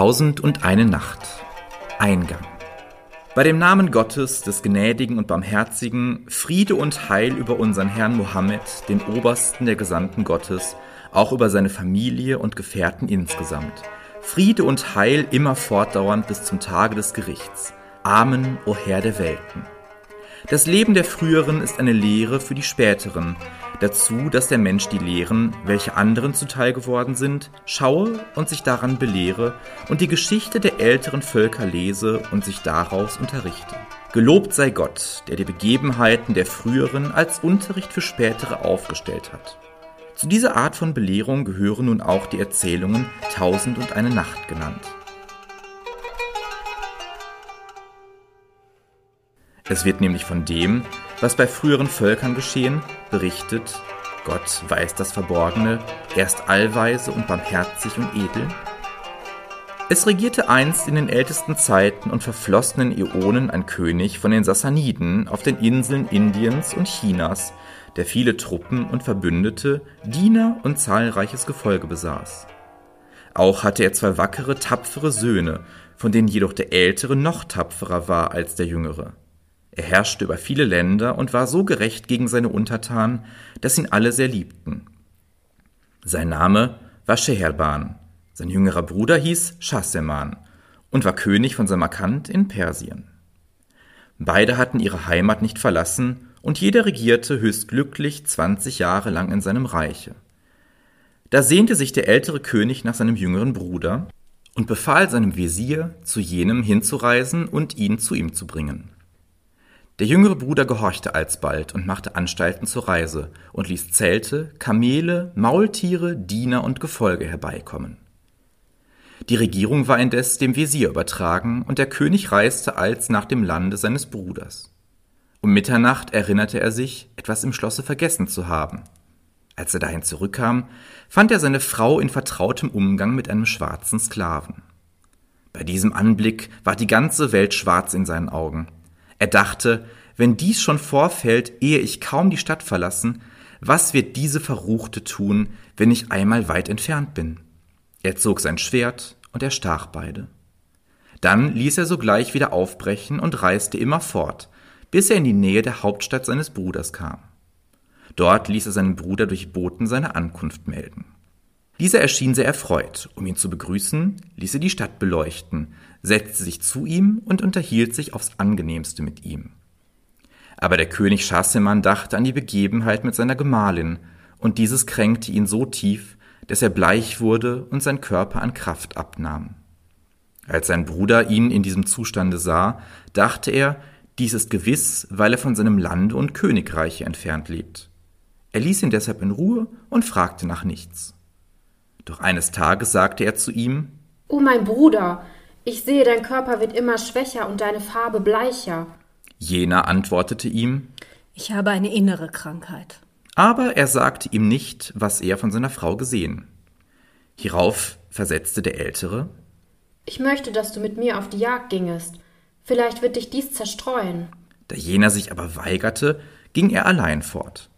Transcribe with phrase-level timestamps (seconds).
[0.00, 1.18] Tausend und eine Nacht.
[1.98, 2.40] Eingang.
[3.34, 8.62] Bei dem Namen Gottes, des Gnädigen und Barmherzigen, Friede und Heil über unseren Herrn Mohammed,
[8.88, 10.74] den Obersten der Gesandten Gottes,
[11.12, 13.82] auch über seine Familie und Gefährten insgesamt.
[14.22, 17.74] Friede und Heil immer fortdauernd bis zum Tage des Gerichts.
[18.02, 19.66] Amen, o Herr der Welten.
[20.48, 23.36] Das Leben der Früheren ist eine Lehre für die Späteren,
[23.80, 28.98] dazu, dass der Mensch die Lehren, welche anderen zuteil geworden sind, schaue und sich daran
[28.98, 29.54] belehre
[29.88, 33.74] und die Geschichte der älteren Völker lese und sich daraus unterrichte.
[34.12, 39.58] Gelobt sei Gott, der die Begebenheiten der früheren als Unterricht für spätere aufgestellt hat.
[40.14, 44.82] Zu dieser Art von Belehrung gehören nun auch die Erzählungen Tausend und eine Nacht genannt.
[49.68, 50.82] Es wird nämlich von dem,
[51.20, 53.80] was bei früheren Völkern geschehen, berichtet,
[54.24, 55.78] Gott weiß das Verborgene,
[56.14, 58.48] er ist allweise und barmherzig und edel.
[59.88, 65.26] Es regierte einst in den ältesten Zeiten und verflossenen Äonen ein König von den Sassaniden
[65.26, 67.52] auf den Inseln Indiens und Chinas,
[67.96, 72.46] der viele Truppen und Verbündete, Diener und zahlreiches Gefolge besaß.
[73.34, 75.60] Auch hatte er zwei wackere, tapfere Söhne,
[75.96, 79.14] von denen jedoch der ältere noch tapferer war als der jüngere.
[79.80, 83.24] Er herrschte über viele Länder und war so gerecht gegen seine Untertanen,
[83.62, 84.82] dass ihn alle sehr liebten.
[86.04, 87.94] Sein Name war Scheherban,
[88.34, 90.36] sein jüngerer Bruder hieß Schahseman
[90.90, 93.08] und war König von Samarkand in Persien.
[94.18, 99.40] Beide hatten ihre Heimat nicht verlassen und jeder regierte höchst glücklich zwanzig Jahre lang in
[99.40, 100.14] seinem Reiche.
[101.30, 104.08] Da sehnte sich der ältere König nach seinem jüngeren Bruder
[104.54, 108.89] und befahl seinem Wesir, zu jenem hinzureisen und ihn zu ihm zu bringen.
[110.00, 116.16] Der jüngere Bruder gehorchte alsbald und machte Anstalten zur Reise und ließ Zelte, Kamele, Maultiere,
[116.16, 117.98] Diener und Gefolge herbeikommen.
[119.28, 123.76] Die Regierung war indes dem Wesir übertragen, und der König reiste als nach dem Lande
[123.76, 124.72] seines Bruders.
[125.42, 128.84] Um Mitternacht erinnerte er sich, etwas im Schlosse vergessen zu haben.
[129.54, 130.70] Als er dahin zurückkam,
[131.10, 134.62] fand er seine Frau in vertrautem Umgang mit einem schwarzen Sklaven.
[135.52, 138.68] Bei diesem Anblick war die ganze Welt schwarz in seinen Augen,
[139.20, 139.84] er dachte,
[140.16, 143.22] wenn dies schon vorfällt, ehe ich kaum die Stadt verlassen,
[143.60, 147.38] was wird diese Verruchte tun, wenn ich einmal weit entfernt bin?
[148.02, 150.26] Er zog sein Schwert und erstach beide.
[151.20, 154.48] Dann ließ er sogleich wieder aufbrechen und reiste immer fort,
[154.90, 157.18] bis er in die Nähe der Hauptstadt seines Bruders kam.
[158.16, 161.04] Dort ließ er seinen Bruder durch Boten seine Ankunft melden.
[161.80, 163.08] Dieser erschien sehr erfreut.
[163.14, 165.68] Um ihn zu begrüßen, ließ er die Stadt beleuchten,
[166.02, 169.52] setzte sich zu ihm und unterhielt sich aufs angenehmste mit ihm.
[170.58, 173.98] Aber der König Schahseman dachte an die Begebenheit mit seiner Gemahlin,
[174.36, 178.98] und dieses kränkte ihn so tief, dass er bleich wurde und sein Körper an Kraft
[178.98, 179.54] abnahm.
[180.46, 182.82] Als sein Bruder ihn in diesem Zustande sah,
[183.14, 183.80] dachte er,
[184.18, 187.88] dies ist gewiss, weil er von seinem Lande und Königreiche entfernt lebt.
[188.52, 191.14] Er ließ ihn deshalb in Ruhe und fragte nach nichts.
[192.04, 193.92] Doch eines Tages sagte er zu ihm
[194.28, 195.24] O mein Bruder,
[195.64, 198.86] ich sehe, dein Körper wird immer schwächer und deine Farbe bleicher.
[199.38, 200.88] Jener antwortete ihm
[201.34, 203.00] Ich habe eine innere Krankheit.
[203.34, 206.46] Aber er sagte ihm nicht, was er von seiner Frau gesehen.
[207.36, 209.28] Hierauf versetzte der Ältere
[210.04, 212.16] Ich möchte, dass du mit mir auf die Jagd gingest.
[212.64, 214.28] Vielleicht wird dich dies zerstreuen.
[214.68, 216.20] Da jener sich aber weigerte,
[216.52, 217.69] ging er allein fort.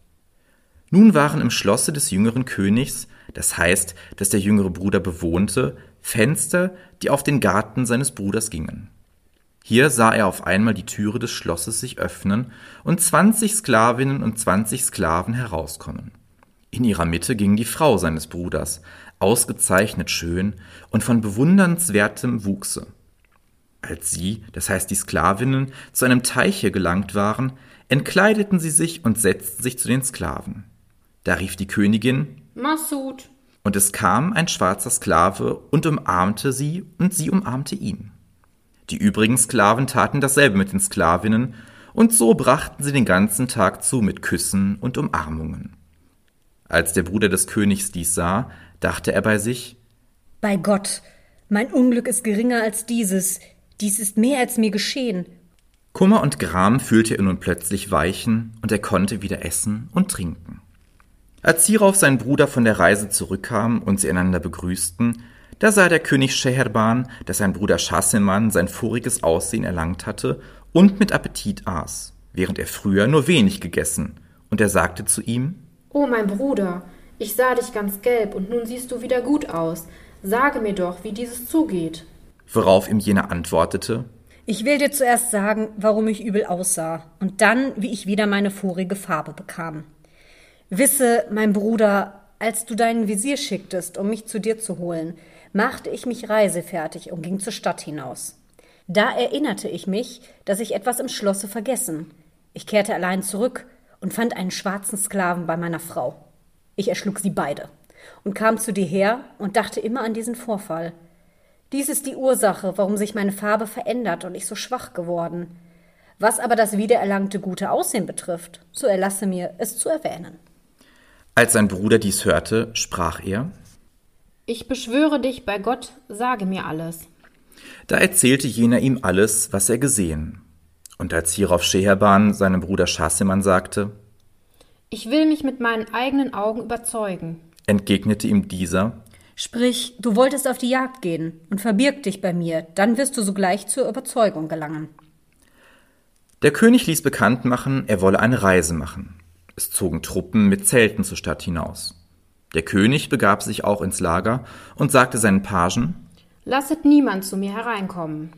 [0.92, 6.74] Nun waren im Schlosse des jüngeren Königs das heißt, dass der jüngere Bruder bewohnte, Fenster,
[7.02, 8.90] die auf den Garten seines Bruders gingen.
[9.64, 12.50] Hier sah er auf einmal die Türe des Schlosses sich öffnen
[12.82, 16.10] und zwanzig Sklavinnen und zwanzig Sklaven herauskommen.
[16.70, 18.82] In ihrer Mitte ging die Frau seines Bruders,
[19.18, 20.54] ausgezeichnet schön
[20.90, 22.88] und von bewundernswertem Wuchse.
[23.82, 27.52] Als sie, das heißt die Sklavinnen, zu einem Teiche gelangt waren,
[27.88, 30.64] entkleideten sie sich und setzten sich zu den Sklaven.
[31.24, 33.30] Da rief die Königin Massoud.
[33.64, 38.10] Und es kam ein schwarzer Sklave und umarmte sie, und sie umarmte ihn.
[38.90, 41.54] Die übrigen Sklaven taten dasselbe mit den Sklavinnen,
[41.94, 45.76] und so brachten sie den ganzen Tag zu mit Küssen und Umarmungen.
[46.68, 48.50] Als der Bruder des Königs dies sah,
[48.80, 49.76] dachte er bei sich
[50.40, 51.02] Bei Gott,
[51.48, 53.40] mein Unglück ist geringer als dieses,
[53.80, 55.26] dies ist mehr als mir geschehen.
[55.92, 60.61] Kummer und Gram fühlte er nun plötzlich weichen, und er konnte wieder essen und trinken.
[61.42, 65.24] Als hierauf sein Bruder von der Reise zurückkam und sie einander begrüßten,
[65.58, 70.40] da sah der König Scheherban, dass sein Bruder Schasseman sein voriges Aussehen erlangt hatte
[70.72, 75.56] und mit Appetit aß, während er früher nur wenig gegessen, und er sagte zu ihm
[75.90, 76.82] O mein Bruder,
[77.18, 79.86] ich sah dich ganz gelb und nun siehst du wieder gut aus.
[80.22, 82.06] Sage mir doch, wie dieses zugeht.
[82.52, 84.04] Worauf ihm jener antwortete,
[84.46, 88.50] Ich will dir zuerst sagen, warum ich übel aussah, und dann, wie ich wieder meine
[88.50, 89.84] vorige Farbe bekam.
[90.74, 95.18] Wisse, mein Bruder, als du deinen Visier schicktest, um mich zu dir zu holen,
[95.52, 98.38] machte ich mich reisefertig und ging zur Stadt hinaus.
[98.86, 102.10] Da erinnerte ich mich, dass ich etwas im Schlosse vergessen.
[102.54, 103.66] Ich kehrte allein zurück
[104.00, 106.14] und fand einen schwarzen Sklaven bei meiner Frau.
[106.74, 107.68] Ich erschlug sie beide
[108.24, 110.94] und kam zu dir her und dachte immer an diesen Vorfall.
[111.72, 115.54] Dies ist die Ursache, warum sich meine Farbe verändert und ich so schwach geworden.
[116.18, 120.38] Was aber das wiedererlangte gute Aussehen betrifft, so erlasse mir, es zu erwähnen.
[121.34, 123.50] Als sein Bruder dies hörte, sprach er,
[124.44, 127.08] Ich beschwöre dich bei Gott, sage mir alles.
[127.86, 130.42] Da erzählte jener ihm alles, was er gesehen.
[130.98, 133.92] Und als hierauf Scheherban seinem Bruder Schasseman sagte,
[134.90, 137.40] Ich will mich mit meinen eigenen Augen überzeugen.
[137.66, 139.02] entgegnete ihm dieser,
[139.34, 143.22] Sprich, du wolltest auf die Jagd gehen und verbirg dich bei mir, dann wirst du
[143.22, 144.90] sogleich zur Überzeugung gelangen.
[146.42, 149.14] Der König ließ bekannt machen, er wolle eine Reise machen.
[149.56, 151.94] Es zogen Truppen mit Zelten zur Stadt hinaus.
[152.54, 154.44] Der König begab sich auch ins Lager
[154.76, 155.94] und sagte seinen Pagen,
[156.44, 158.32] Lasset niemand zu mir hereinkommen.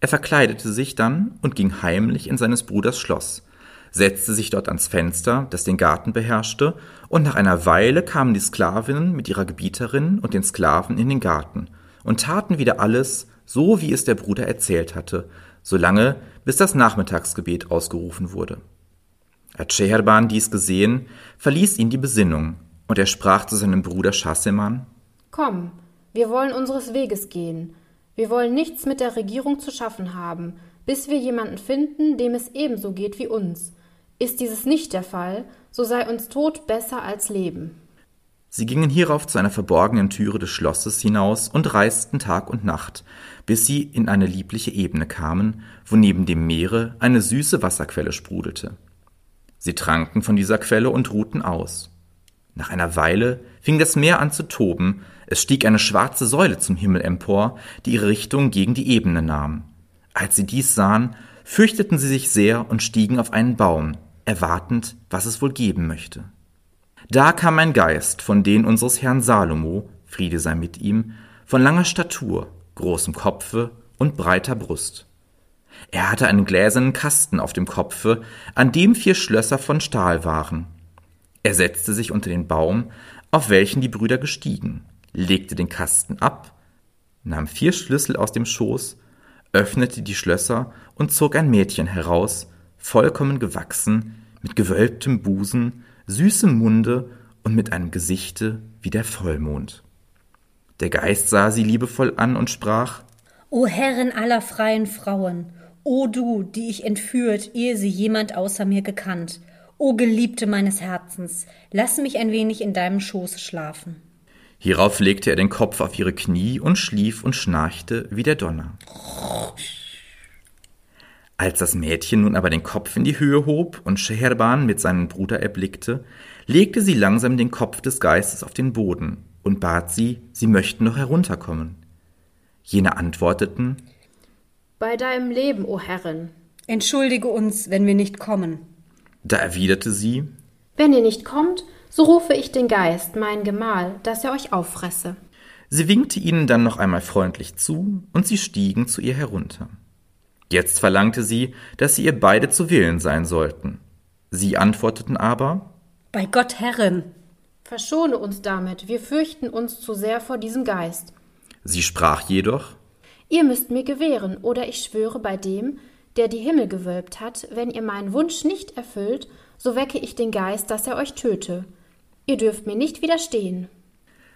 [0.00, 3.42] er verkleidete sich dann und ging heimlich in seines Bruders Schloss,
[3.90, 6.74] setzte sich dort ans Fenster, das den Garten beherrschte,
[7.08, 11.20] und nach einer Weile kamen die Sklavinnen mit ihrer Gebieterin und den Sklaven in den
[11.20, 11.68] Garten
[12.04, 15.28] und taten wieder alles, so wie es der Bruder erzählt hatte,
[15.62, 18.58] solange bis das Nachmittagsgebet ausgerufen wurde.
[19.56, 21.06] Als Scheherban dies gesehen,
[21.38, 22.56] verließ ihn die Besinnung,
[22.88, 24.86] und er sprach zu seinem Bruder Schasseman,
[25.30, 25.72] Komm,
[26.12, 27.74] wir wollen unseres Weges gehen.
[28.14, 30.54] Wir wollen nichts mit der Regierung zu schaffen haben,
[30.84, 33.72] bis wir jemanden finden, dem es ebenso geht wie uns.
[34.18, 37.72] Ist dieses nicht der Fall, so sei uns Tod besser als Leben.
[38.48, 43.04] Sie gingen hierauf zu einer verborgenen Türe des Schlosses hinaus und reisten Tag und Nacht,
[43.44, 48.78] bis sie in eine liebliche Ebene kamen, wo neben dem Meere eine süße Wasserquelle sprudelte.
[49.66, 51.90] Sie tranken von dieser Quelle und ruhten aus.
[52.54, 56.76] Nach einer Weile fing das Meer an zu toben, es stieg eine schwarze Säule zum
[56.76, 59.64] Himmel empor, die ihre Richtung gegen die Ebene nahm.
[60.14, 65.26] Als sie dies sahen, fürchteten sie sich sehr und stiegen auf einen Baum, erwartend, was
[65.26, 66.22] es wohl geben möchte.
[67.10, 71.14] Da kam ein Geist von denen unseres Herrn Salomo, Friede sei mit ihm,
[71.44, 75.06] von langer Statur, großem Kopfe und breiter Brust.
[75.90, 78.22] Er hatte einen gläsernen Kasten auf dem Kopfe,
[78.54, 80.66] an dem vier Schlösser von Stahl waren.
[81.42, 82.90] Er setzte sich unter den Baum,
[83.30, 86.52] auf welchen die Brüder gestiegen, legte den Kasten ab,
[87.22, 88.96] nahm vier Schlüssel aus dem Schoß,
[89.52, 97.10] öffnete die Schlösser und zog ein Mädchen heraus, vollkommen gewachsen, mit gewölbtem Busen, süßem Munde
[97.42, 99.82] und mit einem Gesichte wie der Vollmond.
[100.80, 103.02] Der Geist sah sie liebevoll an und sprach
[103.50, 105.52] O Herrin aller freien Frauen,
[105.86, 109.40] o du, die ich entführt, ehe sie jemand außer mir gekannt,
[109.78, 114.02] o Geliebte meines Herzens, lass mich ein wenig in deinem Schoße schlafen.
[114.58, 118.76] Hierauf legte er den Kopf auf ihre Knie und schlief und schnarchte wie der Donner.
[121.36, 125.06] Als das Mädchen nun aber den Kopf in die Höhe hob und Scheherban mit seinem
[125.06, 126.04] Bruder erblickte,
[126.46, 130.82] legte sie langsam den Kopf des Geistes auf den Boden und bat sie, sie möchten
[130.82, 131.76] noch herunterkommen.
[132.64, 133.76] Jene antworteten,
[134.78, 136.30] Bei deinem Leben, o Herrin.
[136.66, 138.58] Entschuldige uns, wenn wir nicht kommen.
[139.24, 140.24] da erwiderte sie,
[140.76, 145.16] Wenn ihr nicht kommt, so rufe ich den Geist, meinen Gemahl, dass er euch auffresse.
[145.70, 149.68] Sie winkte ihnen dann noch einmal freundlich zu, und sie stiegen zu ihr herunter.
[150.52, 153.80] Jetzt verlangte sie, dass sie ihr beide zu Willen sein sollten.
[154.30, 155.72] Sie antworteten aber,
[156.12, 157.04] Bei Gott, Herrin.
[157.64, 161.12] Verschone uns damit, wir fürchten uns zu sehr vor diesem Geist.
[161.64, 162.76] sie sprach jedoch,
[163.28, 165.78] Ihr müsst mir gewähren, oder ich schwöre bei dem,
[166.16, 169.28] der die Himmel gewölbt hat, wenn ihr meinen Wunsch nicht erfüllt,
[169.58, 171.64] so wecke ich den Geist, dass er euch töte.
[172.26, 173.68] Ihr dürft mir nicht widerstehen.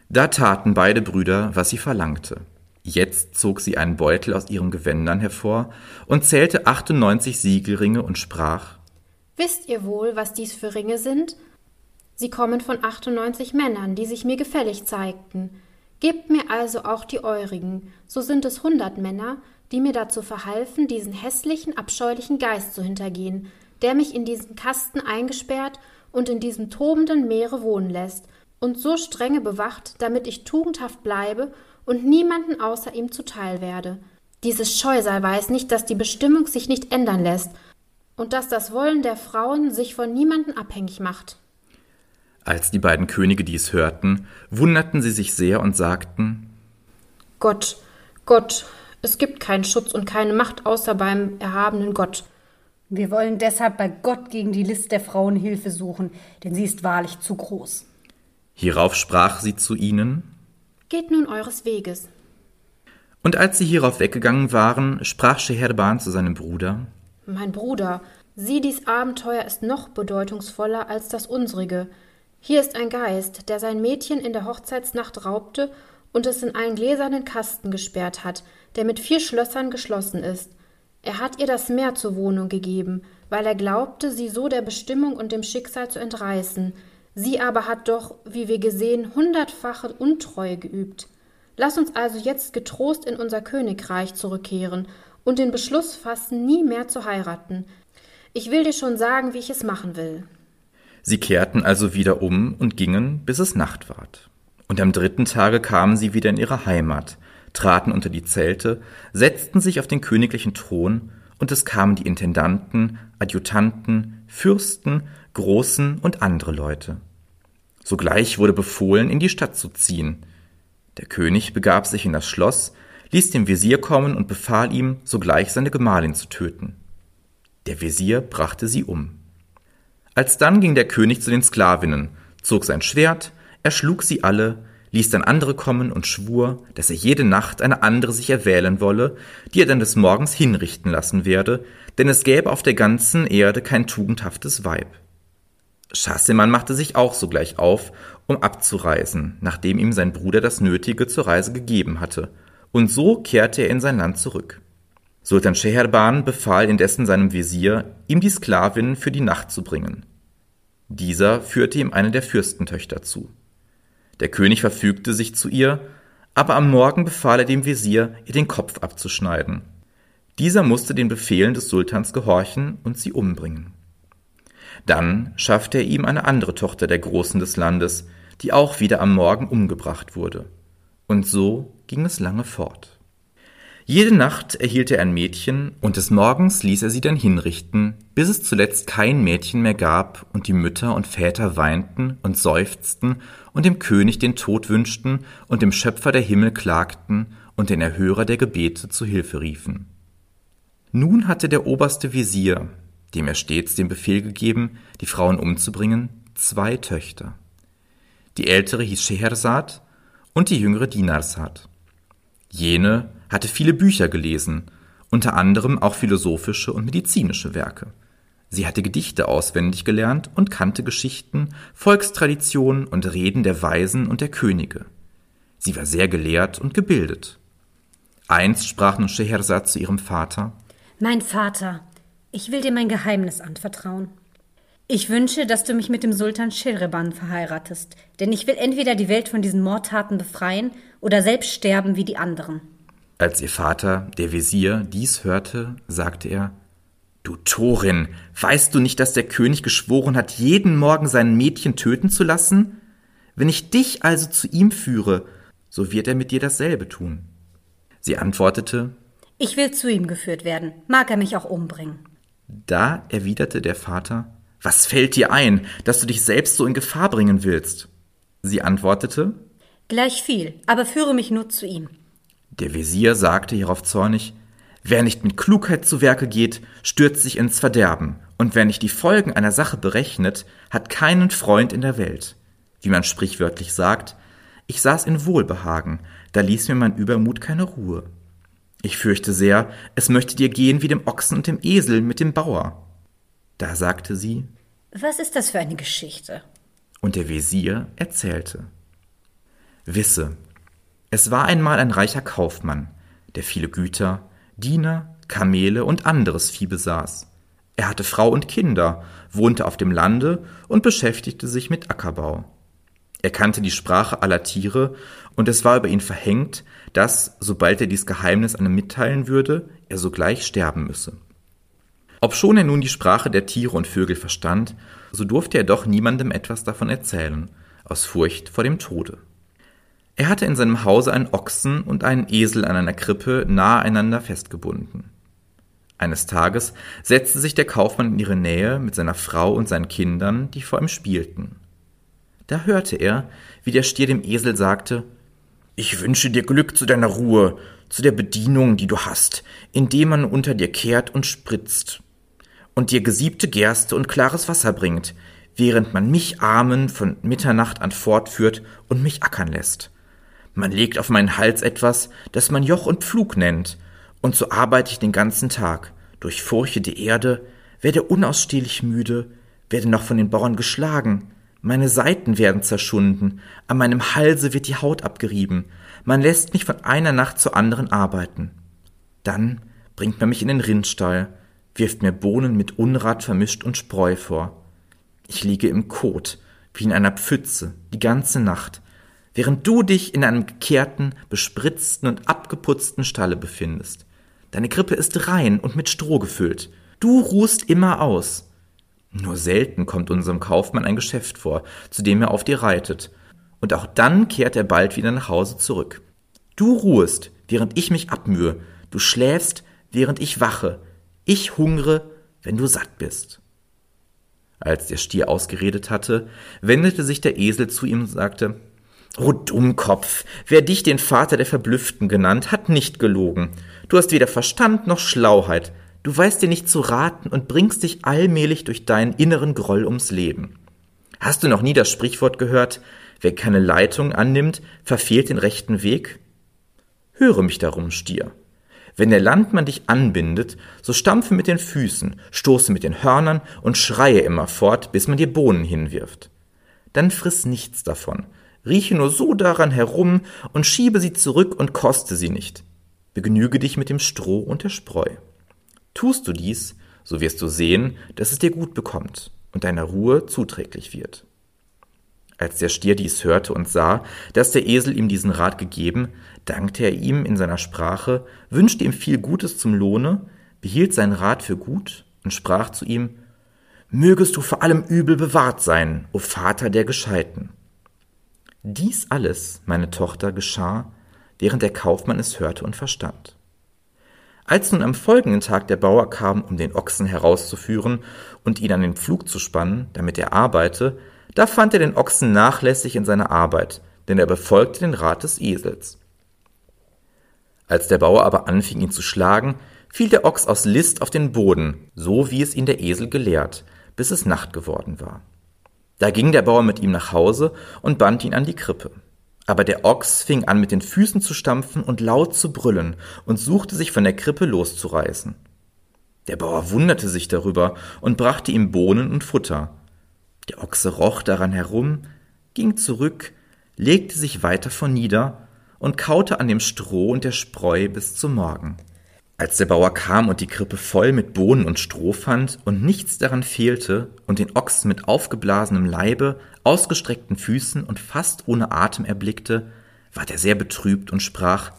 [0.09, 2.41] Da taten beide Brüder, was sie verlangte.
[2.83, 5.71] Jetzt zog sie einen Beutel aus ihren Gewändern hervor
[6.07, 8.79] und zählte 98 Siegelringe und sprach,
[9.37, 11.37] Wisst ihr wohl, was dies für Ringe sind?
[12.15, 15.51] Sie kommen von 98 Männern, die sich mir gefällig zeigten.
[16.01, 19.37] Gebt mir also auch die eurigen, so sind es hundert Männer,
[19.71, 23.53] die mir dazu verhalfen, diesen hässlichen, abscheulichen Geist zu hintergehen,
[23.83, 25.79] der mich in diesen Kasten eingesperrt
[26.11, 28.25] und in diesem tobenden Meere wohnen lässt,
[28.61, 31.53] und so strenge bewacht, damit ich tugendhaft bleibe
[31.87, 33.99] und niemanden außer ihm zuteil werde.
[34.45, 37.51] Dieses Scheusal weiß nicht, dass die Bestimmung sich nicht ändern lässt
[38.17, 41.39] und dass das Wollen der Frauen sich von niemanden abhängig macht.
[42.45, 46.51] Als die beiden Könige dies hörten, wunderten sie sich sehr und sagten,
[47.39, 47.79] Gott,
[48.27, 48.67] Gott,
[49.03, 52.25] es gibt keinen Schutz und keine Macht außer beim erhabenen Gott.
[52.89, 56.11] Wir wollen deshalb bei Gott gegen die List der Frauen Hilfe suchen,
[56.45, 57.87] denn sie ist wahrlich zu groß.
[58.53, 60.23] Hierauf sprach sie zu ihnen,
[60.89, 62.09] Geht nun eures Weges.
[63.23, 66.87] Und als sie hierauf weggegangen waren, sprach Scheherban zu seinem Bruder,
[67.27, 68.03] Mein Bruder,
[68.35, 71.87] sieh, dies Abenteuer ist noch bedeutungsvoller als das unsrige.
[72.43, 75.71] Hier ist ein Geist, der sein Mädchen in der Hochzeitsnacht raubte
[76.13, 78.43] und es in einen gläsernen Kasten gesperrt hat,
[78.77, 80.51] der mit vier Schlössern geschlossen ist.
[81.03, 85.17] Er hat ihr das Meer zur Wohnung gegeben, weil er glaubte, sie so der Bestimmung
[85.17, 86.73] und dem Schicksal zu entreißen.
[87.15, 91.09] Sie aber hat doch, wie wir gesehen, hundertfache Untreue geübt.
[91.59, 94.89] Lass uns also jetzt getrost in unser Königreich zurückkehren
[95.25, 97.67] und den Beschluss fassen, nie mehr zu heiraten.
[98.33, 100.25] Ich will dir schon sagen, wie ich es machen will.
[101.03, 104.29] Sie kehrten also wieder um und gingen, bis es Nacht ward.
[104.69, 107.19] Und am dritten Tage kamen sie wieder in ihre Heimat,
[107.53, 108.81] traten unter die Zelte,
[109.13, 116.23] setzten sich auf den königlichen Thron, und es kamen die Intendanten, Adjutanten, Fürsten, Großen und
[116.23, 116.99] andere Leute.
[117.83, 120.19] Sogleich wurde befohlen, in die Stadt zu ziehen.
[120.99, 122.75] Der König begab sich in das Schloss,
[123.11, 126.77] ließ den Wesir kommen und befahl ihm, sogleich seine Gemahlin zu töten.
[127.67, 129.20] Der Wesir brachte sie um.
[130.21, 132.11] Alsdann ging der König zu den Sklavinnen,
[132.43, 134.59] zog sein Schwert, erschlug sie alle,
[134.91, 139.17] ließ dann andere kommen und schwur, dass er jede Nacht eine andere sich erwählen wolle,
[139.55, 141.65] die er dann des Morgens hinrichten lassen werde,
[141.97, 144.89] denn es gäbe auf der ganzen Erde kein tugendhaftes Weib.
[145.91, 147.91] Schassemann machte sich auch sogleich auf,
[148.27, 152.29] um abzureisen, nachdem ihm sein Bruder das Nötige zur Reise gegeben hatte,
[152.73, 154.61] und so kehrte er in sein Land zurück.
[155.23, 160.05] Sultan Scheherban befahl indessen seinem Wesir, ihm die Sklavin für die Nacht zu bringen.
[160.93, 163.31] Dieser führte ihm eine der Fürstentöchter zu.
[164.19, 165.79] Der König verfügte sich zu ihr,
[166.35, 169.63] aber am Morgen befahl er dem Wesir, ihr den Kopf abzuschneiden.
[170.41, 173.73] Dieser musste den Befehlen des Sultans gehorchen und sie umbringen.
[174.85, 178.09] Dann schaffte er ihm eine andere Tochter der Großen des Landes,
[178.41, 180.47] die auch wieder am Morgen umgebracht wurde.
[181.07, 182.99] Und so ging es lange fort.
[183.91, 188.29] Jede Nacht erhielt er ein Mädchen, und des Morgens ließ er sie dann hinrichten, bis
[188.29, 193.17] es zuletzt kein Mädchen mehr gab, und die Mütter und Väter weinten und seufzten
[193.53, 198.25] und dem König den Tod wünschten und dem Schöpfer der Himmel klagten und den Erhörer
[198.25, 199.87] der Gebete zu Hilfe riefen.
[200.93, 202.69] Nun hatte der oberste Visier,
[203.17, 207.35] dem er stets den Befehl gegeben, die Frauen umzubringen, zwei Töchter.
[208.39, 209.83] Die ältere hieß Schehersad
[210.33, 211.69] und die jüngere Dinarsad.
[212.53, 214.65] Jene hatte viele Bücher gelesen,
[215.11, 217.89] unter anderem auch philosophische und medizinische Werke.
[218.49, 224.29] Sie hatte Gedichte auswendig gelernt und kannte Geschichten, Volkstraditionen und Reden der Weisen und der
[224.29, 224.87] Könige.
[225.59, 227.39] Sie war sehr gelehrt und gebildet.
[228.27, 230.53] Einst sprach nun Schehersad zu ihrem Vater
[230.99, 231.81] Mein Vater,
[232.33, 234.09] ich will dir mein Geheimnis anvertrauen.
[234.89, 239.09] Ich wünsche, dass du mich mit dem Sultan Shirreban verheiratest, denn ich will entweder die
[239.09, 242.61] Welt von diesen Mordtaten befreien oder selbst sterben wie die anderen.
[243.21, 246.55] Als ihr Vater, der Wesir, dies hörte, sagte er
[247.23, 248.09] Du Torin,
[248.41, 252.81] weißt du nicht, dass der König geschworen hat, jeden Morgen sein Mädchen töten zu lassen?
[253.37, 255.27] Wenn ich dich also zu ihm führe,
[255.69, 257.27] so wird er mit dir dasselbe tun.
[258.01, 258.97] Sie antwortete
[259.37, 261.99] Ich will zu ihm geführt werden, mag er mich auch umbringen.
[262.49, 267.11] Da erwiderte der Vater Was fällt dir ein, dass du dich selbst so in Gefahr
[267.11, 267.91] bringen willst?
[268.41, 269.35] Sie antwortete
[269.89, 271.91] Gleich viel, aber führe mich nur zu ihm.
[272.51, 274.35] Der Wesir sagte hierauf zornig
[274.83, 278.89] Wer nicht mit Klugheit zu Werke geht, stürzt sich ins Verderben, und wer nicht die
[278.89, 282.37] Folgen einer Sache berechnet, hat keinen Freund in der Welt.
[282.81, 284.17] Wie man sprichwörtlich sagt,
[284.67, 286.01] ich saß in Wohlbehagen,
[286.33, 288.05] da ließ mir mein Übermut keine Ruhe.
[288.83, 292.33] Ich fürchte sehr, es möchte dir gehen wie dem Ochsen und dem Esel mit dem
[292.33, 292.87] Bauer.
[293.59, 294.49] Da sagte sie,
[294.93, 296.43] Was ist das für eine Geschichte?
[297.01, 298.65] Und der Wesir erzählte.
[299.85, 300.37] Wisse,
[301.11, 302.89] es war einmal ein reicher Kaufmann,
[303.35, 307.27] der viele Güter, Diener, Kamele und anderes Vieh besaß.
[307.77, 309.03] Er hatte Frau und Kinder,
[309.33, 312.45] wohnte auf dem Lande und beschäftigte sich mit Ackerbau.
[313.23, 314.95] Er kannte die Sprache aller Tiere,
[315.35, 319.99] und es war über ihn verhängt, dass, sobald er dies Geheimnis einem mitteilen würde, er
[319.99, 321.17] sogleich sterben müsse.
[322.21, 324.75] Obschon er nun die Sprache der Tiere und Vögel verstand,
[325.13, 327.51] so durfte er doch niemandem etwas davon erzählen,
[327.85, 329.19] aus Furcht vor dem Tode.
[330.21, 334.21] Er hatte in seinem Hause einen Ochsen und einen Esel an einer Krippe nahe einander
[334.21, 335.05] festgebunden.
[335.97, 340.51] Eines Tages setzte sich der Kaufmann in ihre Nähe mit seiner Frau und seinen Kindern,
[340.51, 341.57] die vor ihm spielten.
[342.49, 343.31] Da hörte er,
[343.65, 345.05] wie der Stier dem Esel sagte
[345.75, 347.57] Ich wünsche dir Glück zu deiner Ruhe,
[347.89, 352.03] zu der Bedienung, die du hast, indem man unter dir kehrt und spritzt
[352.75, 355.15] und dir gesiebte Gerste und klares Wasser bringt,
[355.57, 359.90] während man mich Armen von Mitternacht an fortführt und mich ackern lässt.
[360.55, 363.79] Man legt auf meinen Hals etwas, das man Joch und Pflug nennt,
[364.21, 367.47] und so arbeite ich den ganzen Tag, durchfurche die Erde,
[367.81, 369.31] werde unausstehlich müde,
[369.71, 371.31] werde noch von den Bauern geschlagen,
[371.63, 375.67] meine Seiten werden zerschunden, an meinem Halse wird die Haut abgerieben,
[376.05, 378.51] man lässt mich von einer Nacht zur anderen arbeiten.
[379.23, 379.61] Dann
[379.97, 381.29] bringt man mich in den Rindstall,
[381.75, 384.65] wirft mir Bohnen mit Unrat vermischt und Spreu vor.
[385.29, 386.39] Ich liege im Kot,
[386.75, 388.81] wie in einer Pfütze, die ganze Nacht,
[389.35, 394.07] während du dich in einem gekehrten, bespritzten und abgeputzten Stalle befindest.
[394.51, 396.71] Deine Krippe ist rein und mit Stroh gefüllt.
[396.99, 398.49] Du ruhst immer aus.
[399.13, 403.11] Nur selten kommt unserem Kaufmann ein Geschäft vor, zu dem er auf dir reitet,
[403.61, 406.01] und auch dann kehrt er bald wieder nach Hause zurück.
[406.57, 408.61] Du ruhest, während ich mich abmühe,
[408.91, 410.81] du schläfst, während ich wache,
[411.25, 412.11] ich hungre,
[412.43, 413.41] wenn du satt bist.
[414.59, 416.29] Als der Stier ausgeredet hatte,
[416.61, 418.61] wendete sich der Esel zu ihm und sagte
[419.19, 423.51] O Dummkopf, wer dich den Vater der Verblüfften genannt, hat nicht gelogen.
[423.89, 425.73] Du hast weder Verstand noch Schlauheit,
[426.05, 430.11] du weißt dir nicht zu raten und bringst dich allmählich durch deinen inneren Groll ums
[430.13, 430.61] Leben.
[431.19, 432.81] Hast du noch nie das Sprichwort gehört,
[433.21, 436.21] wer keine Leitung annimmt, verfehlt den rechten Weg?
[437.13, 438.31] Höre mich darum, Stier.
[438.97, 443.77] Wenn der Landmann dich anbindet, so stampfe mit den Füßen, stoße mit den Hörnern und
[443.77, 446.31] schreie immerfort, bis man dir Bohnen hinwirft.
[446.93, 448.27] Dann friss nichts davon,
[448.65, 452.65] rieche nur so daran herum und schiebe sie zurück und koste sie nicht.
[453.15, 455.09] Begnüge dich mit dem Stroh und der Spreu.
[455.95, 460.27] Tust du dies, so wirst du sehen, dass es dir gut bekommt und deiner Ruhe
[460.27, 461.27] zuträglich wird.
[462.39, 464.03] Als der Stier dies hörte und sah,
[464.33, 466.09] dass der Esel ihm diesen Rat gegeben,
[466.47, 470.23] dankte er ihm in seiner Sprache, wünschte ihm viel Gutes zum Lohne,
[470.63, 473.17] behielt seinen Rat für gut und sprach zu ihm
[473.91, 477.51] Mögest du vor allem Übel bewahrt sein, o Vater der Gescheiten.
[478.63, 480.93] Dies alles, meine Tochter, geschah,
[481.39, 483.37] während der Kaufmann es hörte und verstand.
[484.45, 488.01] Als nun am folgenden Tag der Bauer kam, um den Ochsen herauszuführen
[488.45, 490.99] und ihn an den Pflug zu spannen, damit er arbeite,
[491.35, 495.41] da fand er den Ochsen nachlässig in seiner Arbeit, denn er befolgte den Rat des
[495.41, 495.99] Esels.
[497.67, 499.55] Als der Bauer aber anfing, ihn zu schlagen,
[499.89, 503.65] fiel der Ochs aus List auf den Boden, so wie es ihn der Esel gelehrt,
[503.97, 505.23] bis es Nacht geworden war.
[506.01, 508.91] Da ging der Bauer mit ihm nach Hause und band ihn an die Krippe.
[509.47, 513.39] Aber der Ochs fing an, mit den Füßen zu stampfen und laut zu brüllen und
[513.39, 515.35] suchte sich von der Krippe loszureißen.
[516.27, 519.75] Der Bauer wunderte sich darüber und brachte ihm Bohnen und Futter,
[520.49, 522.03] der Ochse roch daran herum,
[522.55, 523.33] ging zurück,
[523.77, 525.47] legte sich weiter vornieder
[525.79, 528.77] und kaute an dem Stroh und der Spreu bis zum Morgen.
[529.41, 533.17] Als der Bauer kam und die Krippe voll mit Bohnen und Stroh fand und nichts
[533.17, 539.73] daran fehlte und den Ochsen mit aufgeblasenem Leibe, ausgestreckten Füßen und fast ohne Atem erblickte,
[540.13, 541.73] ward er sehr betrübt und sprach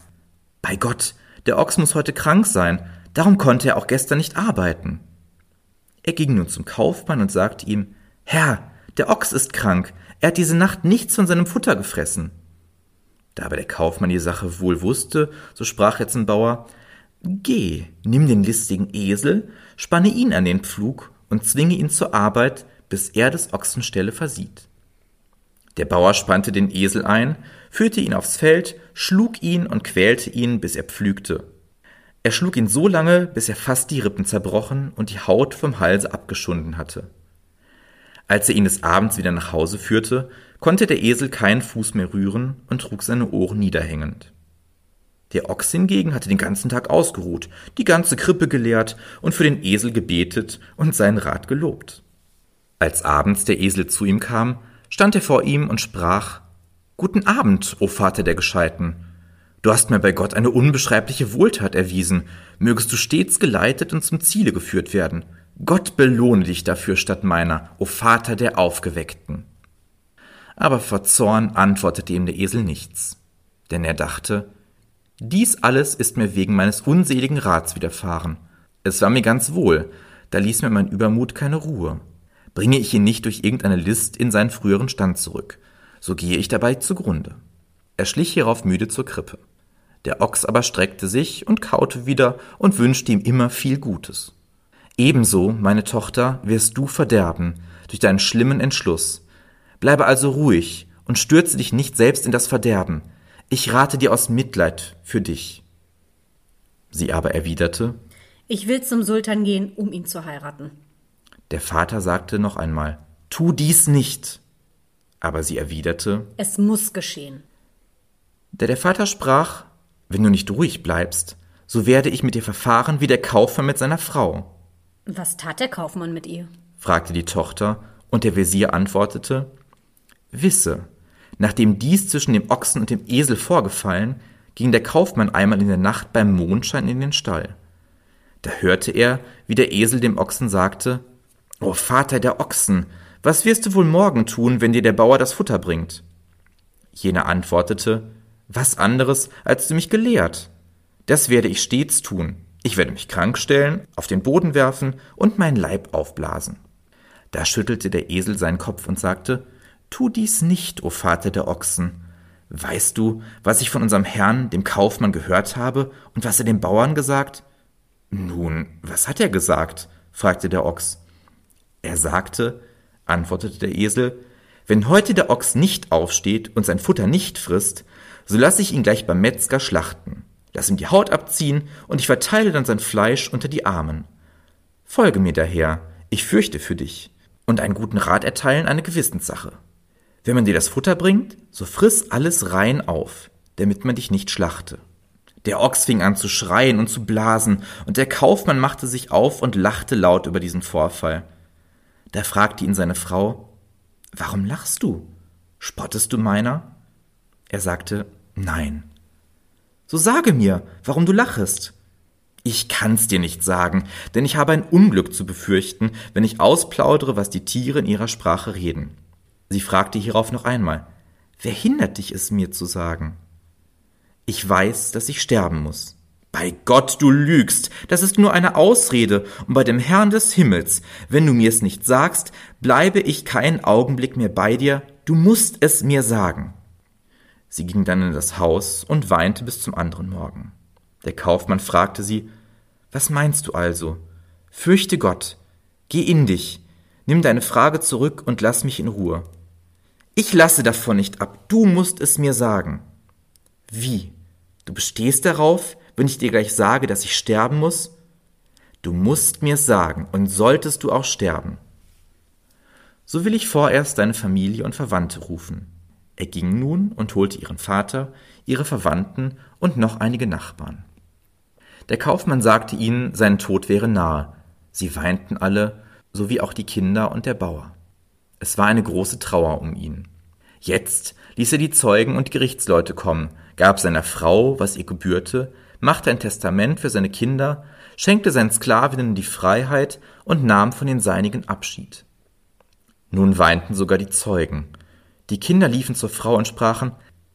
[0.60, 1.14] Bei Gott,
[1.46, 4.98] der Ochs muss heute krank sein, darum konnte er auch gestern nicht arbeiten.
[6.02, 7.94] Er ging nun zum Kaufmann und sagte ihm
[8.24, 12.32] Herr, der Ochs ist krank, er hat diese Nacht nichts von seinem Futter gefressen.
[13.36, 16.66] Da aber der Kaufmann die Sache wohl wusste, so sprach er zum Bauer
[17.24, 22.66] Geh, nimm den listigen Esel, spanne ihn an den Pflug und zwinge ihn zur Arbeit,
[22.88, 24.68] bis er des Ochsen Stelle versieht.
[25.76, 27.36] Der Bauer spannte den Esel ein,
[27.70, 31.44] führte ihn aufs Feld, schlug ihn und quälte ihn, bis er pflügte.
[32.24, 35.80] Er schlug ihn so lange, bis er fast die Rippen zerbrochen und die Haut vom
[35.80, 37.08] Halse abgeschunden hatte.
[38.28, 42.12] Als er ihn des Abends wieder nach Hause führte, konnte der Esel keinen Fuß mehr
[42.12, 44.32] rühren und trug seine Ohren niederhängend.
[45.32, 49.62] Der Ochs hingegen hatte den ganzen Tag ausgeruht, die ganze Krippe geleert und für den
[49.64, 52.02] Esel gebetet und seinen Rat gelobt.
[52.78, 54.58] Als abends der Esel zu ihm kam,
[54.90, 56.42] stand er vor ihm und sprach
[56.96, 58.96] Guten Abend, o Vater der Gescheiten.
[59.62, 62.24] Du hast mir bei Gott eine unbeschreibliche Wohltat erwiesen,
[62.58, 65.24] mögest du stets geleitet und zum Ziele geführt werden.
[65.64, 69.44] Gott belohne dich dafür statt meiner, o Vater der Aufgeweckten.
[70.56, 73.18] Aber vor Zorn antwortete ihm der Esel nichts,
[73.70, 74.50] denn er dachte,
[75.20, 78.38] dies alles ist mir wegen meines unseligen Rats widerfahren.
[78.82, 79.90] Es war mir ganz wohl,
[80.30, 82.00] da ließ mir mein Übermut keine Ruhe.
[82.54, 85.58] Bringe ich ihn nicht durch irgendeine List in seinen früheren Stand zurück,
[86.00, 87.36] so gehe ich dabei zugrunde.
[87.96, 89.38] Er schlich hierauf müde zur Krippe.
[90.04, 94.34] Der Ochs aber streckte sich und kaute wieder und wünschte ihm immer viel Gutes.
[94.96, 97.54] Ebenso, meine Tochter, wirst du verderben
[97.88, 99.24] durch deinen schlimmen Entschluss.
[99.80, 103.02] Bleibe also ruhig und stürze dich nicht selbst in das Verderben.
[103.52, 105.62] Ich rate dir aus Mitleid für dich.
[106.90, 107.96] Sie aber erwiderte,
[108.48, 110.70] Ich will zum Sultan gehen, um ihn zu heiraten.
[111.50, 114.40] Der Vater sagte noch einmal, Tu dies nicht.
[115.20, 117.42] Aber sie erwiderte, Es muss geschehen.
[118.52, 119.66] Da der Vater sprach,
[120.08, 121.36] Wenn du nicht ruhig bleibst,
[121.66, 124.58] so werde ich mit dir verfahren wie der Kaufmann mit seiner Frau.
[125.04, 126.48] Was tat der Kaufmann mit ihr?
[126.78, 129.50] fragte die Tochter, und der Wesir antwortete,
[130.30, 130.88] Wisse,
[131.38, 134.16] nachdem dies zwischen dem Ochsen und dem Esel vorgefallen,
[134.54, 137.56] ging der Kaufmann einmal in der Nacht beim Mondschein in den Stall.
[138.42, 141.00] Da hörte er, wie der Esel dem Ochsen sagte,
[141.60, 142.86] O Vater der Ochsen,
[143.22, 146.02] was wirst du wohl morgen tun, wenn dir der Bauer das Futter bringt?
[146.92, 148.02] Jener antwortete,
[148.48, 150.50] Was anderes, als du mich gelehrt.
[151.06, 152.36] Das werde ich stets tun.
[152.64, 156.58] Ich werde mich krank stellen, auf den Boden werfen und meinen Leib aufblasen.
[157.30, 159.46] Da schüttelte der Esel seinen Kopf und sagte,
[159.92, 162.00] Tu dies nicht, o Vater der Ochsen.
[162.48, 166.60] Weißt du, was ich von unserem Herrn, dem Kaufmann, gehört habe und was er den
[166.60, 167.44] Bauern gesagt?
[168.08, 169.90] Nun, was hat er gesagt?
[170.10, 171.02] fragte der Ochs.
[171.82, 172.62] Er sagte,
[173.04, 174.18] antwortete der Esel,
[174.66, 177.84] wenn heute der Ochs nicht aufsteht und sein Futter nicht frisst,
[178.24, 180.24] so lasse ich ihn gleich beim Metzger schlachten,
[180.54, 184.04] lass ihm die Haut abziehen und ich verteile dann sein Fleisch unter die Armen.
[184.86, 189.52] Folge mir daher, ich fürchte für dich, und einen guten Rat erteilen eine Gewissenssache.
[190.24, 194.30] Wenn man dir das Futter bringt, so friss alles rein auf, damit man dich nicht
[194.30, 194.78] schlachte.
[195.44, 199.42] Der Ochs fing an zu schreien und zu blasen, und der Kaufmann machte sich auf
[199.42, 201.24] und lachte laut über diesen Vorfall.
[202.12, 203.48] Da fragte ihn seine Frau,
[204.14, 205.08] Warum lachst du?
[205.58, 206.76] Spottest du meiner?
[207.48, 208.84] Er sagte, Nein.
[209.86, 211.74] So sage mir, warum du lachest.
[212.44, 217.16] Ich kann's dir nicht sagen, denn ich habe ein Unglück zu befürchten, wenn ich ausplaudere,
[217.16, 218.96] was die Tiere in ihrer Sprache reden.
[219.52, 220.86] Sie fragte hierauf noch einmal,
[221.40, 223.18] wer hindert dich es mir zu sagen?
[224.24, 225.98] Ich weiß, dass ich sterben muss.
[226.30, 227.68] Bei Gott, du lügst.
[227.88, 229.26] Das ist nur eine Ausrede.
[229.46, 234.16] Und bei dem Herrn des Himmels, wenn du mir's nicht sagst, bleibe ich keinen Augenblick
[234.16, 234.80] mehr bei dir.
[235.04, 236.54] Du musst es mir sagen.
[237.50, 240.52] Sie ging dann in das Haus und weinte bis zum anderen Morgen.
[241.04, 242.30] Der Kaufmann fragte sie,
[242.90, 243.98] Was meinst du also?
[244.50, 245.36] Fürchte Gott.
[245.90, 246.64] Geh in dich.
[247.04, 249.24] Nimm deine Frage zurück und lass mich in Ruhe.
[250.14, 251.48] Ich lasse davon nicht ab.
[251.48, 252.82] Du musst es mir sagen.
[253.70, 254.12] Wie?
[254.66, 257.96] Du bestehst darauf, wenn ich dir gleich sage, dass ich sterben muss?
[258.82, 261.58] Du musst mir's sagen, und solltest du auch sterben.
[263.04, 265.68] So will ich vorerst deine Familie und Verwandte rufen.
[266.16, 268.12] Er ging nun und holte ihren Vater,
[268.44, 270.84] ihre Verwandten und noch einige Nachbarn.
[271.88, 274.32] Der Kaufmann sagte ihnen, sein Tod wäre nahe.
[274.72, 277.74] Sie weinten alle, so wie auch die Kinder und der Bauer.
[278.42, 280.08] Es war eine große Trauer um ihn.
[280.58, 286.10] Jetzt ließ er die Zeugen und Gerichtsleute kommen, gab seiner Frau, was ihr gebührte, machte
[286.10, 287.62] ein Testament für seine Kinder,
[287.96, 292.04] schenkte seinen Sklavinnen die Freiheit und nahm von den Seinigen Abschied.
[293.12, 294.70] Nun weinten sogar die Zeugen.
[295.30, 296.90] Die Kinder liefen zur Frau und sprachen,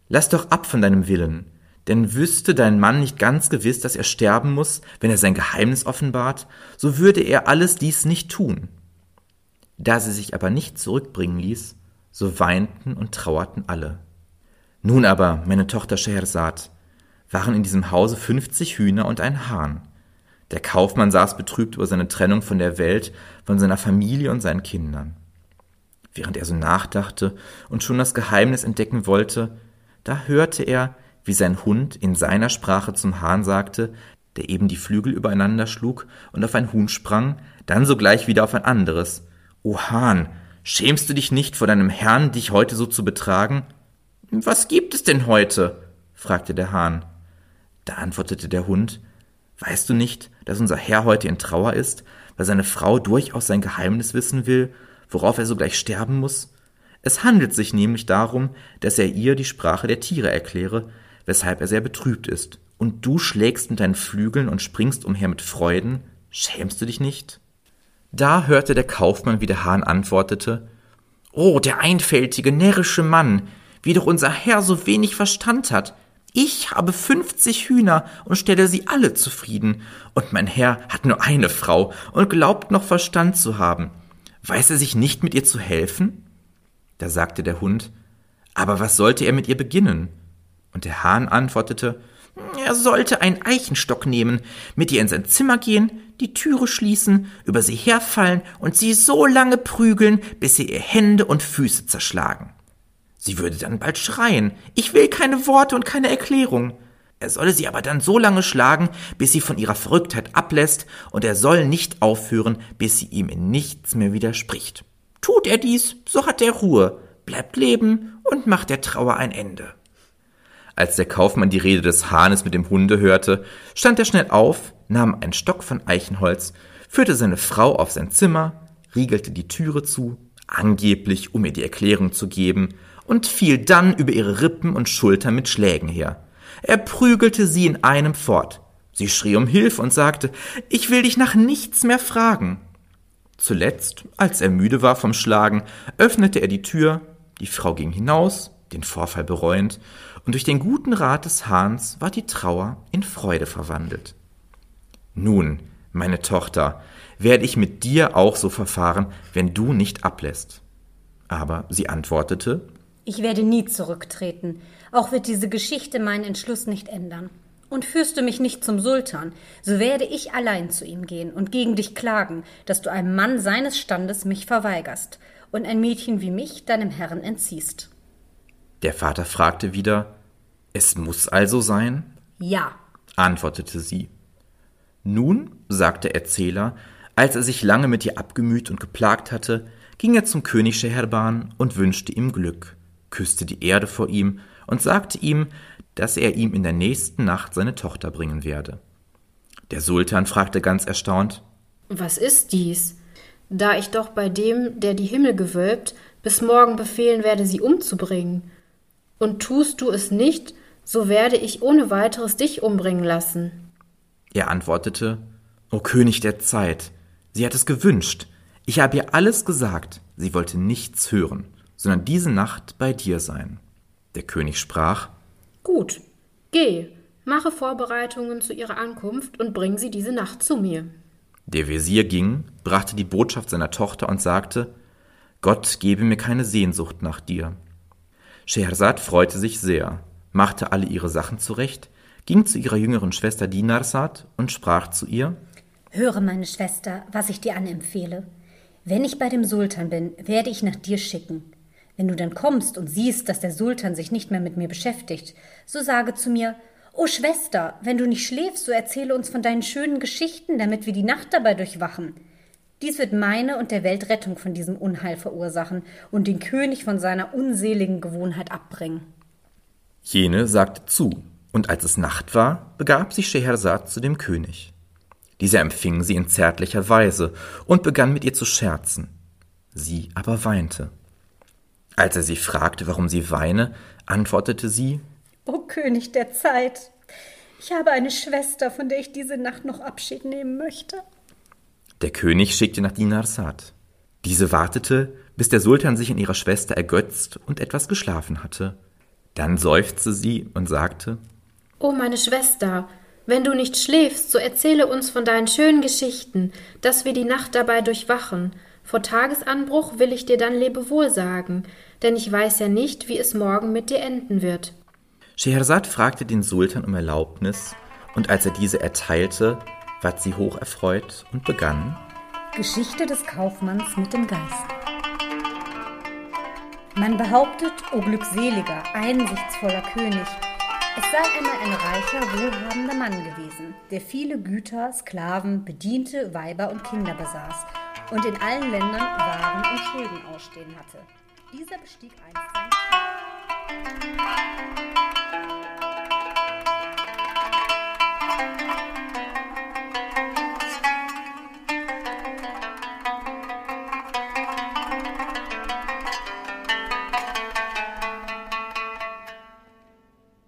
[0.10, 1.46] Lass doch ab von deinem Willen,
[1.88, 5.86] denn wüsste dein Mann nicht ganz gewiss, dass er sterben muss, wenn er sein Geheimnis
[5.86, 8.68] offenbart, so würde er alles dies nicht tun.
[9.78, 11.76] Da sie sich aber nicht zurückbringen ließ,
[12.12, 14.00] so weinten und trauerten alle.
[14.82, 16.72] Nun aber, meine Tochter Schehersad,
[17.30, 19.82] waren in diesem Hause fünfzig Hühner und ein Hahn.
[20.52, 23.14] Der Kaufmann saß betrübt über seine Trennung von der Welt,
[23.44, 25.18] von seiner Familie und seinen Kindern.
[26.14, 27.36] Während er so nachdachte
[27.70, 29.58] und schon das Geheimnis entdecken wollte,
[30.04, 33.94] da hörte er, wie sein Hund in seiner Sprache zum Hahn sagte,
[34.38, 38.56] der eben die Flügel übereinander schlug und auf ein Huhn sprang, dann sogleich wieder auf
[38.56, 39.27] ein anderes.
[39.68, 40.30] O Hahn,
[40.64, 43.66] schämst du dich nicht vor deinem Herrn, dich heute so zu betragen?
[44.32, 45.90] Was gibt es denn heute?
[46.14, 47.04] fragte der Hahn.
[47.84, 49.02] Da antwortete der Hund,
[49.60, 52.06] Weißt du nicht, dass unser Herr heute in Trauer ist,
[52.38, 54.74] weil seine Frau durchaus sein Geheimnis wissen will,
[55.10, 56.54] worauf er sogleich sterben muss?
[57.02, 60.90] Es handelt sich nämlich darum, dass er ihr die Sprache der Tiere erkläre,
[61.26, 62.60] weshalb er sehr betrübt ist.
[62.78, 66.04] Und du schlägst mit deinen Flügeln und springst umher mit Freuden?
[66.30, 67.42] Schämst du dich nicht?
[68.12, 70.68] Da hörte der Kaufmann, wie der Hahn antwortete,
[71.32, 73.44] Oh, der einfältige, närrische Mann,
[73.84, 75.94] wie doch unser Herr so wenig Verstand hat.
[76.34, 79.82] Ich habe fünfzig Hühner und stelle sie alle zufrieden,
[80.14, 83.92] und mein Herr hat nur eine Frau und glaubt noch Verstand zu haben.
[84.44, 86.26] Weiß er sich nicht mit ihr zu helfen?
[86.98, 87.92] Da sagte der Hund,
[88.54, 90.10] aber was sollte er mit ihr beginnen?
[90.74, 92.02] Und der Hahn antwortete,
[92.66, 94.42] er sollte einen Eichenstock nehmen,
[94.76, 99.26] mit ihr in sein Zimmer gehen, die Türe schließen, über sie herfallen und sie so
[99.26, 102.54] lange prügeln, bis sie ihr Hände und Füße zerschlagen.
[103.18, 104.52] Sie würde dann bald schreien.
[104.74, 106.78] Ich will keine Worte und keine Erklärung.
[107.20, 111.26] Er solle sie aber dann so lange schlagen, bis sie von ihrer Verrücktheit ablässt, und
[111.26, 114.86] er soll nicht aufhören, bis sie ihm in nichts mehr widerspricht.
[115.22, 119.74] Tut er dies, so hat er Ruhe, bleibt leben und macht der Trauer ein Ende.
[120.78, 124.76] Als der Kaufmann die Rede des Hahnes mit dem Hunde hörte, stand er schnell auf,
[124.88, 126.54] nahm einen Stock von Eichenholz,
[126.88, 128.62] führte seine Frau auf sein Zimmer,
[128.96, 134.12] riegelte die Türe zu, angeblich um ihr die Erklärung zu geben, und fiel dann über
[134.12, 136.24] ihre Rippen und Schultern mit Schlägen her.
[136.62, 138.62] Er prügelte sie in einem fort.
[138.94, 140.30] Sie schrie um Hilfe und sagte,
[140.70, 142.62] ich will dich nach nichts mehr fragen.
[143.38, 145.64] Zuletzt, als er müde war vom Schlagen,
[145.98, 147.02] öffnete er die Tür,
[147.40, 149.80] die Frau ging hinaus, den Vorfall bereuend,
[150.26, 154.14] und durch den guten Rat des Hahns war die Trauer in Freude verwandelt.
[155.14, 155.60] Nun,
[155.94, 156.82] meine Tochter,
[157.18, 160.62] werde ich mit dir auch so verfahren, wenn du nicht ablässt.
[161.28, 162.68] Aber sie antwortete
[163.06, 167.30] Ich werde nie zurücktreten, auch wird diese Geschichte meinen Entschluss nicht ändern.
[167.70, 171.52] Und führst du mich nicht zum Sultan, so werde ich allein zu ihm gehen und
[171.52, 175.20] gegen dich klagen, dass du einem Mann seines Standes mich verweigerst
[175.52, 177.90] und ein Mädchen wie mich deinem Herrn entziehst.
[178.82, 180.16] Der Vater fragte wieder
[180.74, 182.04] Es muss also sein?
[182.40, 182.72] Ja,
[183.16, 184.10] antwortete sie.
[185.04, 186.76] Nun, sagte der Erzähler,
[187.16, 189.66] als er sich lange mit ihr abgemüht und geplagt hatte,
[189.98, 192.76] ging er zum König Scheherban und wünschte ihm Glück,
[193.10, 195.48] küsste die Erde vor ihm und sagte ihm,
[195.96, 198.80] dass er ihm in der nächsten Nacht seine Tochter bringen werde.
[199.72, 201.42] Der Sultan fragte ganz erstaunt
[201.90, 202.98] Was ist dies?
[203.50, 208.52] Da ich doch bei dem, der die Himmel gewölbt, bis morgen befehlen werde, sie umzubringen.
[209.20, 210.54] Und tust du es nicht,
[210.84, 213.72] so werde ich ohne weiteres dich umbringen lassen.
[214.34, 215.18] Er antwortete
[215.72, 216.92] O König der Zeit,
[217.34, 218.28] sie hat es gewünscht,
[218.66, 223.60] ich habe ihr alles gesagt, sie wollte nichts hören, sondern diese Nacht bei dir sein.
[224.16, 225.10] Der König sprach
[225.64, 226.02] Gut,
[226.52, 226.90] geh,
[227.26, 230.86] mache Vorbereitungen zu ihrer Ankunft und bring sie diese Nacht zu mir.
[231.46, 234.74] Der Wesir ging, brachte die Botschaft seiner Tochter und sagte
[235.42, 237.56] Gott gebe mir keine Sehnsucht nach dir.
[238.50, 240.00] Schehersad freute sich sehr,
[240.32, 241.90] machte alle ihre Sachen zurecht,
[242.26, 245.36] ging zu ihrer jüngeren Schwester Dinarsad und sprach zu ihr
[245.92, 248.26] Höre, meine Schwester, was ich dir anempfehle.
[248.86, 251.44] Wenn ich bei dem Sultan bin, werde ich nach dir schicken.
[251.98, 255.36] Wenn du dann kommst und siehst, dass der Sultan sich nicht mehr mit mir beschäftigt,
[255.66, 256.56] so sage zu mir,
[256.94, 260.94] O Schwester, wenn du nicht schläfst, so erzähle uns von deinen schönen Geschichten, damit wir
[260.94, 262.16] die Nacht dabei durchwachen.
[262.82, 267.00] Dies wird meine und der Welt Rettung von diesem Unheil verursachen und den König von
[267.00, 269.02] seiner unseligen Gewohnheit abbringen.
[270.04, 274.74] Jene sagte zu, und als es Nacht war, begab sich Schehersad zu dem König.
[275.42, 277.34] Dieser empfing sie in zärtlicher Weise
[277.66, 279.10] und begann mit ihr zu scherzen.
[279.74, 280.90] Sie aber weinte.
[281.96, 283.74] Als er sie fragte, warum sie weine,
[284.06, 285.00] antwortete sie
[285.46, 286.92] O König der Zeit,
[287.60, 290.98] ich habe eine Schwester, von der ich diese Nacht noch Abschied nehmen möchte.
[292.02, 293.74] Der König schickte nach Dinarsad.
[294.26, 298.78] Diese wartete, bis der Sultan sich in ihrer Schwester ergötzt und etwas geschlafen hatte.
[299.34, 301.18] Dann seufzte sie und sagte
[301.80, 302.88] O meine Schwester,
[303.26, 307.56] wenn du nicht schläfst, so erzähle uns von deinen schönen Geschichten, dass wir die Nacht
[307.56, 308.54] dabei durchwachen.
[308.84, 311.64] Vor Tagesanbruch will ich dir dann Lebewohl sagen,
[312.02, 314.74] denn ich weiß ja nicht, wie es morgen mit dir enden wird.
[315.36, 317.76] Schehersad fragte den Sultan um Erlaubnis,
[318.16, 319.60] und als er diese erteilte,
[320.02, 321.98] ward sie hoch erfreut und begann
[322.56, 324.66] Geschichte des Kaufmanns mit dem Geist.
[326.96, 330.26] Man behauptet, o glückseliger, einsichtsvoller König,
[330.98, 336.84] es sei einmal ein reicher, wohlhabender Mann gewesen, der viele Güter, Sklaven, Bediente, Weiber und
[336.84, 337.68] Kinder besaß
[338.10, 340.98] und in allen Ländern Waren und Schulden ausstehen hatte.
[341.54, 342.68] Dieser bestieg einst seinen